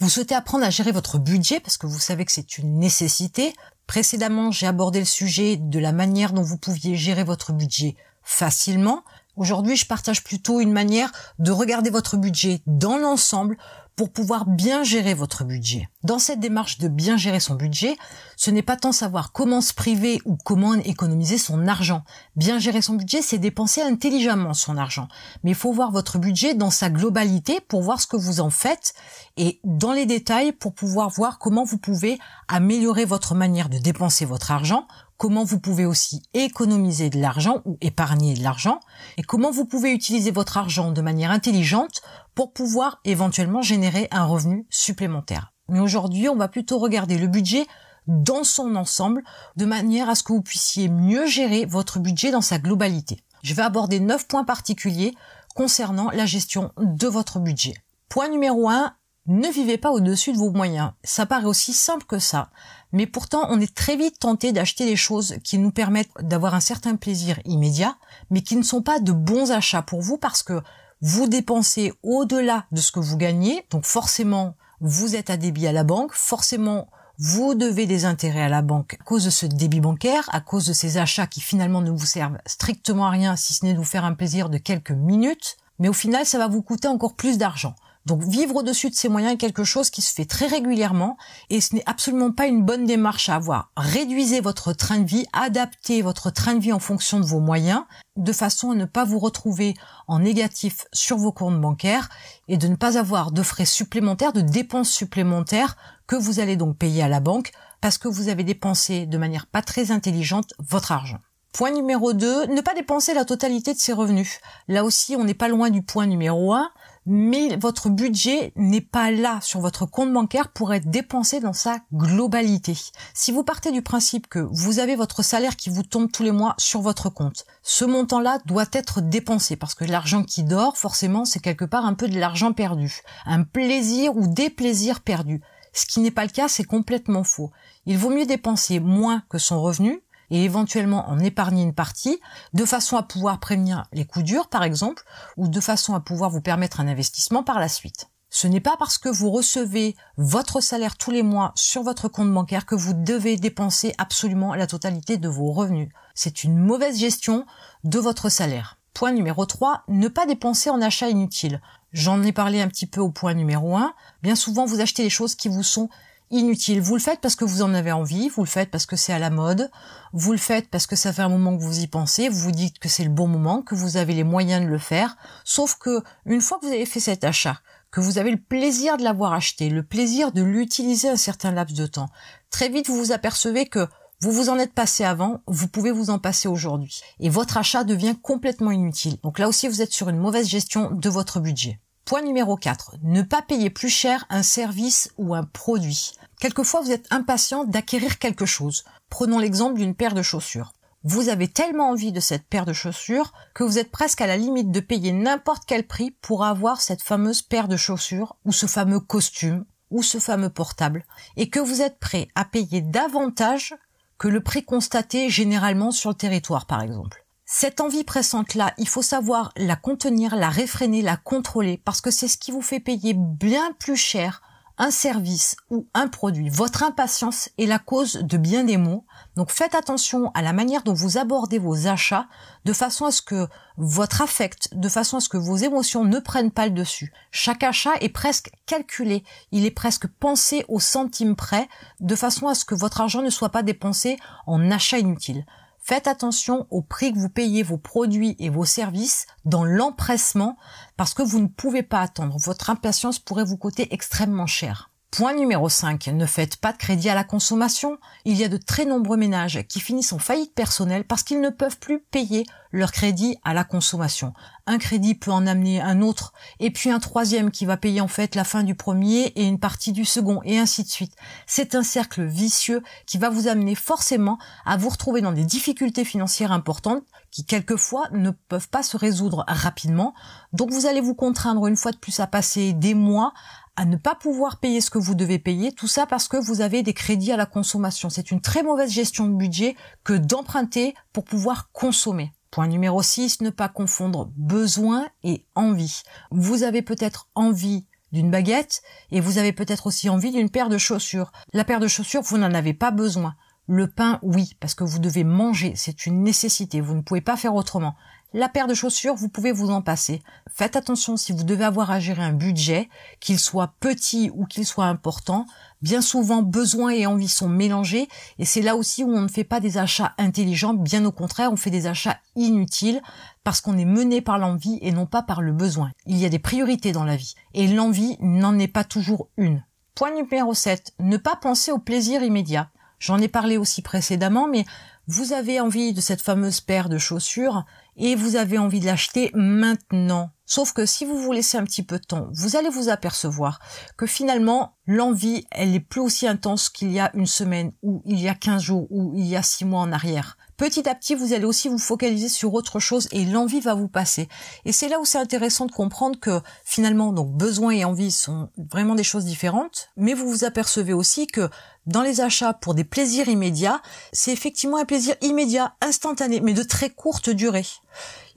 [0.00, 3.52] Vous souhaitez apprendre à gérer votre budget parce que vous savez que c'est une nécessité.
[3.86, 9.04] Précédemment, j'ai abordé le sujet de la manière dont vous pouviez gérer votre budget facilement.
[9.36, 13.58] Aujourd'hui, je partage plutôt une manière de regarder votre budget dans l'ensemble
[14.00, 15.90] pour pouvoir bien gérer votre budget.
[16.04, 17.98] Dans cette démarche de bien gérer son budget,
[18.34, 22.02] ce n'est pas tant savoir comment se priver ou comment économiser son argent.
[22.34, 25.06] Bien gérer son budget, c'est dépenser intelligemment son argent.
[25.44, 28.48] Mais il faut voir votre budget dans sa globalité pour voir ce que vous en
[28.48, 28.94] faites
[29.36, 34.24] et dans les détails pour pouvoir voir comment vous pouvez améliorer votre manière de dépenser
[34.24, 34.86] votre argent,
[35.20, 38.80] comment vous pouvez aussi économiser de l'argent ou épargner de l'argent,
[39.18, 42.00] et comment vous pouvez utiliser votre argent de manière intelligente
[42.34, 45.52] pour pouvoir éventuellement générer un revenu supplémentaire.
[45.68, 47.66] Mais aujourd'hui, on va plutôt regarder le budget
[48.06, 49.22] dans son ensemble,
[49.56, 53.22] de manière à ce que vous puissiez mieux gérer votre budget dans sa globalité.
[53.42, 55.14] Je vais aborder neuf points particuliers
[55.54, 57.74] concernant la gestion de votre budget.
[58.08, 58.94] Point numéro 1,
[59.26, 60.92] ne vivez pas au-dessus de vos moyens.
[61.04, 62.50] Ça paraît aussi simple que ça.
[62.92, 66.60] Mais pourtant, on est très vite tenté d'acheter des choses qui nous permettent d'avoir un
[66.60, 67.96] certain plaisir immédiat,
[68.30, 70.60] mais qui ne sont pas de bons achats pour vous parce que
[71.00, 73.64] vous dépensez au-delà de ce que vous gagnez.
[73.70, 76.12] Donc forcément, vous êtes à débit à la banque.
[76.14, 80.40] Forcément, vous devez des intérêts à la banque à cause de ce débit bancaire, à
[80.40, 83.74] cause de ces achats qui finalement ne vous servent strictement à rien si ce n'est
[83.74, 85.58] de vous faire un plaisir de quelques minutes.
[85.78, 87.74] Mais au final, ça va vous coûter encore plus d'argent.
[88.06, 91.16] Donc vivre au-dessus de ses moyens est quelque chose qui se fait très régulièrement
[91.50, 93.70] et ce n'est absolument pas une bonne démarche à avoir.
[93.76, 97.82] Réduisez votre train de vie, adaptez votre train de vie en fonction de vos moyens
[98.16, 99.74] de façon à ne pas vous retrouver
[100.08, 102.08] en négatif sur vos comptes bancaires
[102.48, 106.76] et de ne pas avoir de frais supplémentaires, de dépenses supplémentaires que vous allez donc
[106.76, 110.92] payer à la banque parce que vous avez dépensé de manière pas très intelligente votre
[110.92, 111.18] argent.
[111.52, 114.38] Point numéro 2, ne pas dépenser la totalité de ses revenus.
[114.68, 116.70] Là aussi, on n'est pas loin du point numéro 1
[117.06, 121.78] mais votre budget n'est pas là sur votre compte bancaire pour être dépensé dans sa
[121.92, 122.76] globalité.
[123.14, 126.32] Si vous partez du principe que vous avez votre salaire qui vous tombe tous les
[126.32, 131.24] mois sur votre compte, ce montant-là doit être dépensé parce que l'argent qui dort, forcément,
[131.24, 135.40] c'est quelque part un peu de l'argent perdu, un plaisir ou des plaisirs perdus.
[135.72, 137.50] Ce qui n'est pas le cas, c'est complètement faux.
[137.86, 142.20] Il vaut mieux dépenser moins que son revenu et éventuellement en épargner une partie,
[142.52, 145.04] de façon à pouvoir prévenir les coups durs par exemple,
[145.36, 148.08] ou de façon à pouvoir vous permettre un investissement par la suite.
[148.32, 152.32] Ce n'est pas parce que vous recevez votre salaire tous les mois sur votre compte
[152.32, 155.88] bancaire que vous devez dépenser absolument la totalité de vos revenus.
[156.14, 157.44] C'est une mauvaise gestion
[157.82, 158.78] de votre salaire.
[158.94, 161.60] Point numéro 3, ne pas dépenser en achats inutiles.
[161.92, 163.94] J'en ai parlé un petit peu au point numéro 1.
[164.22, 165.88] Bien souvent, vous achetez des choses qui vous sont
[166.30, 166.80] inutile.
[166.80, 169.12] Vous le faites parce que vous en avez envie, vous le faites parce que c'est
[169.12, 169.70] à la mode,
[170.12, 172.52] vous le faites parce que ça fait un moment que vous y pensez, vous vous
[172.52, 175.16] dites que c'est le bon moment, que vous avez les moyens de le faire.
[175.44, 177.60] Sauf que une fois que vous avez fait cet achat,
[177.90, 181.76] que vous avez le plaisir de l'avoir acheté, le plaisir de l'utiliser un certain laps
[181.76, 182.10] de temps,
[182.50, 183.88] très vite vous vous apercevez que
[184.22, 187.00] vous vous en êtes passé avant, vous pouvez vous en passer aujourd'hui.
[187.20, 189.16] Et votre achat devient complètement inutile.
[189.22, 191.80] Donc là aussi, vous êtes sur une mauvaise gestion de votre budget.
[192.10, 192.96] Point numéro 4.
[193.04, 196.14] Ne pas payer plus cher un service ou un produit.
[196.40, 198.82] Quelquefois, vous êtes impatient d'acquérir quelque chose.
[199.10, 200.72] Prenons l'exemple d'une paire de chaussures.
[201.04, 204.36] Vous avez tellement envie de cette paire de chaussures que vous êtes presque à la
[204.36, 208.66] limite de payer n'importe quel prix pour avoir cette fameuse paire de chaussures ou ce
[208.66, 211.04] fameux costume ou ce fameux portable
[211.36, 213.76] et que vous êtes prêt à payer davantage
[214.18, 217.24] que le prix constaté généralement sur le territoire par exemple.
[217.52, 222.28] Cette envie pressante-là, il faut savoir la contenir, la réfréner, la contrôler, parce que c'est
[222.28, 224.40] ce qui vous fait payer bien plus cher
[224.78, 226.48] un service ou un produit.
[226.48, 229.04] Votre impatience est la cause de bien des maux.
[229.34, 232.28] Donc faites attention à la manière dont vous abordez vos achats,
[232.64, 236.20] de façon à ce que votre affect, de façon à ce que vos émotions ne
[236.20, 237.12] prennent pas le dessus.
[237.32, 241.68] Chaque achat est presque calculé, il est presque pensé au centime près,
[241.98, 245.44] de façon à ce que votre argent ne soit pas dépensé en achats inutiles.
[245.80, 250.56] Faites attention au prix que vous payez vos produits et vos services dans l'empressement
[250.96, 252.36] parce que vous ne pouvez pas attendre.
[252.38, 254.89] Votre impatience pourrait vous coûter extrêmement cher.
[255.10, 256.06] Point numéro 5.
[256.08, 257.98] Ne faites pas de crédit à la consommation.
[258.24, 261.50] Il y a de très nombreux ménages qui finissent en faillite personnelle parce qu'ils ne
[261.50, 264.32] peuvent plus payer leur crédit à la consommation.
[264.66, 268.06] Un crédit peut en amener un autre et puis un troisième qui va payer en
[268.06, 271.16] fait la fin du premier et une partie du second et ainsi de suite.
[271.46, 276.04] C'est un cercle vicieux qui va vous amener forcément à vous retrouver dans des difficultés
[276.04, 280.14] financières importantes qui quelquefois ne peuvent pas se résoudre rapidement.
[280.52, 283.32] Donc vous allez vous contraindre une fois de plus à passer des mois
[283.76, 286.60] à ne pas pouvoir payer ce que vous devez payer, tout ça parce que vous
[286.60, 288.10] avez des crédits à la consommation.
[288.10, 292.32] C'est une très mauvaise gestion de budget que d'emprunter pour pouvoir consommer.
[292.50, 296.02] Point numéro 6, ne pas confondre besoin et envie.
[296.30, 298.82] Vous avez peut-être envie d'une baguette
[299.12, 301.30] et vous avez peut-être aussi envie d'une paire de chaussures.
[301.52, 303.36] La paire de chaussures, vous n'en avez pas besoin.
[303.72, 307.36] Le pain, oui, parce que vous devez manger, c'est une nécessité, vous ne pouvez pas
[307.36, 307.94] faire autrement.
[308.32, 310.24] La paire de chaussures, vous pouvez vous en passer.
[310.52, 312.88] Faites attention si vous devez avoir à gérer un budget,
[313.20, 315.46] qu'il soit petit ou qu'il soit important.
[315.82, 318.08] Bien souvent, besoins et envie sont mélangés
[318.40, 320.74] et c'est là aussi où on ne fait pas des achats intelligents.
[320.74, 323.00] Bien au contraire, on fait des achats inutiles
[323.44, 325.92] parce qu'on est mené par l'envie et non pas par le besoin.
[326.06, 329.62] Il y a des priorités dans la vie et l'envie n'en est pas toujours une.
[329.94, 330.94] Point numéro 7.
[330.98, 332.68] Ne pas penser au plaisir immédiat.
[333.00, 334.64] J'en ai parlé aussi précédemment, mais
[335.08, 337.64] vous avez envie de cette fameuse paire de chaussures
[337.96, 340.30] et vous avez envie de l'acheter maintenant.
[340.50, 343.60] Sauf que si vous vous laissez un petit peu de temps, vous allez vous apercevoir
[343.96, 348.18] que finalement, l'envie, elle est plus aussi intense qu'il y a une semaine ou il
[348.18, 350.36] y a 15 jours ou il y a 6 mois en arrière.
[350.56, 353.88] Petit à petit, vous allez aussi vous focaliser sur autre chose et l'envie va vous
[353.88, 354.28] passer.
[354.64, 358.50] Et c'est là où c'est intéressant de comprendre que finalement, donc besoin et envie sont
[358.70, 361.48] vraiment des choses différentes, mais vous vous apercevez aussi que
[361.86, 363.80] dans les achats pour des plaisirs immédiats,
[364.12, 367.64] c'est effectivement un plaisir immédiat, instantané, mais de très courte durée.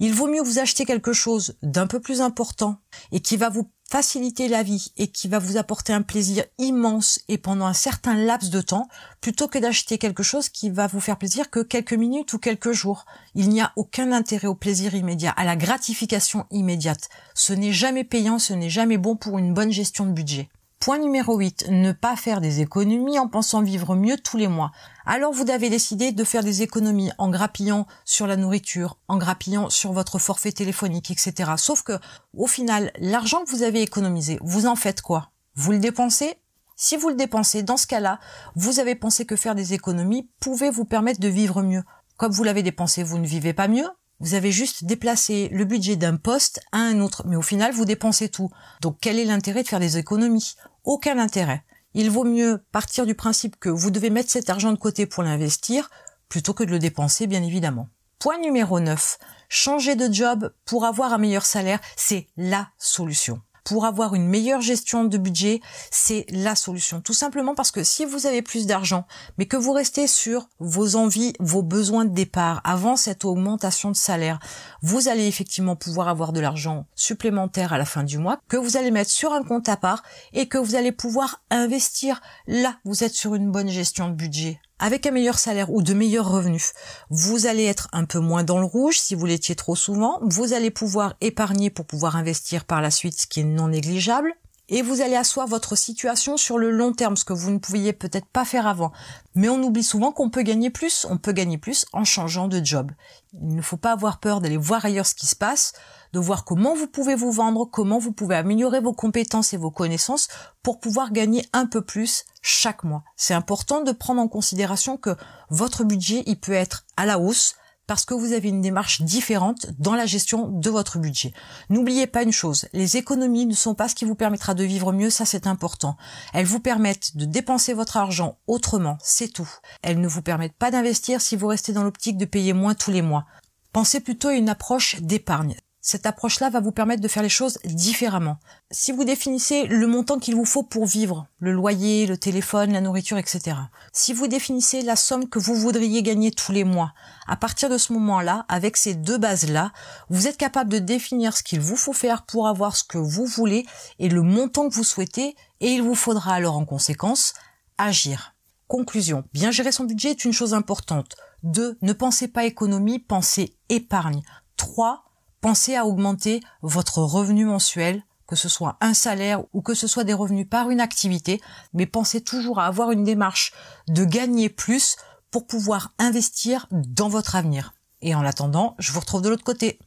[0.06, 2.82] Il vaut mieux vous acheter quelque chose d'un peu plus important
[3.14, 7.22] et qui va vous faciliter la vie et qui va vous apporter un plaisir immense
[7.30, 8.90] et pendant un certain laps de temps,
[9.22, 12.74] plutôt que d'acheter quelque chose qui va vous faire plaisir que quelques minutes ou quelques
[12.74, 13.06] jours.
[13.34, 17.08] Il n'y a aucun intérêt au plaisir immédiat, à la gratification immédiate.
[17.34, 20.50] Ce n'est jamais payant, ce n'est jamais bon pour une bonne gestion de budget.
[20.86, 24.74] Point numéro 8, ne pas faire des économies en pensant vivre mieux tous les mois.
[25.06, 29.70] Alors vous avez décidé de faire des économies en grappillant sur la nourriture, en grappillant
[29.70, 31.52] sur votre forfait téléphonique, etc.
[31.56, 31.98] Sauf que,
[32.36, 35.32] au final, l'argent que vous avez économisé, vous en faites quoi?
[35.56, 36.36] Vous le dépensez?
[36.76, 38.20] Si vous le dépensez, dans ce cas-là,
[38.58, 41.84] vous avez pensé que faire des économies pouvait vous permettre de vivre mieux.
[42.18, 43.88] Comme vous l'avez dépensé, vous ne vivez pas mieux,
[44.20, 47.86] vous avez juste déplacé le budget d'un poste à un autre, mais au final, vous
[47.86, 48.50] dépensez tout.
[48.82, 50.56] Donc quel est l'intérêt de faire des économies?
[50.84, 51.64] Aucun intérêt.
[51.94, 55.24] Il vaut mieux partir du principe que vous devez mettre cet argent de côté pour
[55.24, 55.90] l'investir,
[56.28, 57.88] plutôt que de le dépenser, bien évidemment.
[58.20, 59.18] Point numéro 9.
[59.48, 64.62] Changer de job pour avoir un meilleur salaire, c'est la solution pour avoir une meilleure
[64.62, 65.62] gestion de budget,
[65.92, 67.02] c'est la solution.
[67.02, 69.06] Tout simplement parce que si vous avez plus d'argent,
[69.38, 73.96] mais que vous restez sur vos envies, vos besoins de départ avant cette augmentation de
[73.96, 74.40] salaire,
[74.82, 78.78] vous allez effectivement pouvoir avoir de l'argent supplémentaire à la fin du mois que vous
[78.78, 82.22] allez mettre sur un compte à part et que vous allez pouvoir investir.
[82.48, 85.94] Là, vous êtes sur une bonne gestion de budget avec un meilleur salaire ou de
[85.94, 86.74] meilleurs revenus,
[87.10, 90.52] vous allez être un peu moins dans le rouge si vous l'étiez trop souvent, vous
[90.52, 94.34] allez pouvoir épargner pour pouvoir investir par la suite, ce qui est non négligeable,
[94.68, 97.94] et vous allez asseoir votre situation sur le long terme, ce que vous ne pouviez
[97.94, 98.92] peut-être pas faire avant.
[99.36, 102.60] Mais on oublie souvent qu'on peut gagner plus, on peut gagner plus en changeant de
[102.62, 102.92] job.
[103.42, 105.72] Il ne faut pas avoir peur d'aller voir ailleurs ce qui se passe,
[106.12, 109.72] de voir comment vous pouvez vous vendre, comment vous pouvez améliorer vos compétences et vos
[109.72, 110.28] connaissances
[110.62, 113.04] pour pouvoir gagner un peu plus chaque mois.
[113.16, 115.16] C'est important de prendre en considération que
[115.50, 117.56] votre budget, il peut être à la hausse,
[117.88, 121.34] parce que vous avez une démarche différente dans la gestion de votre budget.
[121.70, 124.94] N'oubliez pas une chose, les économies ne sont pas ce qui vous permettra de vivre
[124.94, 125.98] mieux, ça c'est important.
[126.34, 129.50] Elles vous permettent de dépenser votre argent autrement, c'est tout.
[129.82, 132.92] Elles ne vous permettent pas d'investir si vous restez dans l'optique de payer moins tous
[132.92, 133.26] les mois.
[133.74, 137.60] Pensez plutôt à une approche d'épargne cette approche-là va vous permettre de faire les choses
[137.66, 138.38] différemment.
[138.72, 142.80] Si vous définissez le montant qu'il vous faut pour vivre, le loyer, le téléphone, la
[142.80, 143.58] nourriture, etc.
[143.92, 146.94] Si vous définissez la somme que vous voudriez gagner tous les mois,
[147.28, 149.74] à partir de ce moment-là, avec ces deux bases-là,
[150.10, 153.26] vous êtes capable de définir ce qu'il vous faut faire pour avoir ce que vous
[153.26, 153.66] voulez
[154.00, 157.34] et le montant que vous souhaitez, et il vous faudra alors en conséquence
[157.78, 158.36] agir.
[158.70, 159.26] Conclusion.
[159.34, 161.18] Bien gérer son budget est une chose importante.
[161.44, 161.78] 2.
[161.82, 164.22] Ne pensez pas économie, pensez épargne.
[164.56, 165.04] 3
[165.44, 170.06] Pensez à augmenter votre revenu mensuel, que ce soit un salaire ou que ce soit
[170.06, 171.42] des revenus par une activité,
[171.74, 173.52] mais pensez toujours à avoir une démarche
[173.90, 174.96] de gagner plus
[175.32, 177.74] pour pouvoir investir dans votre avenir.
[178.02, 179.80] Et en attendant, je vous retrouve de l'autre côté.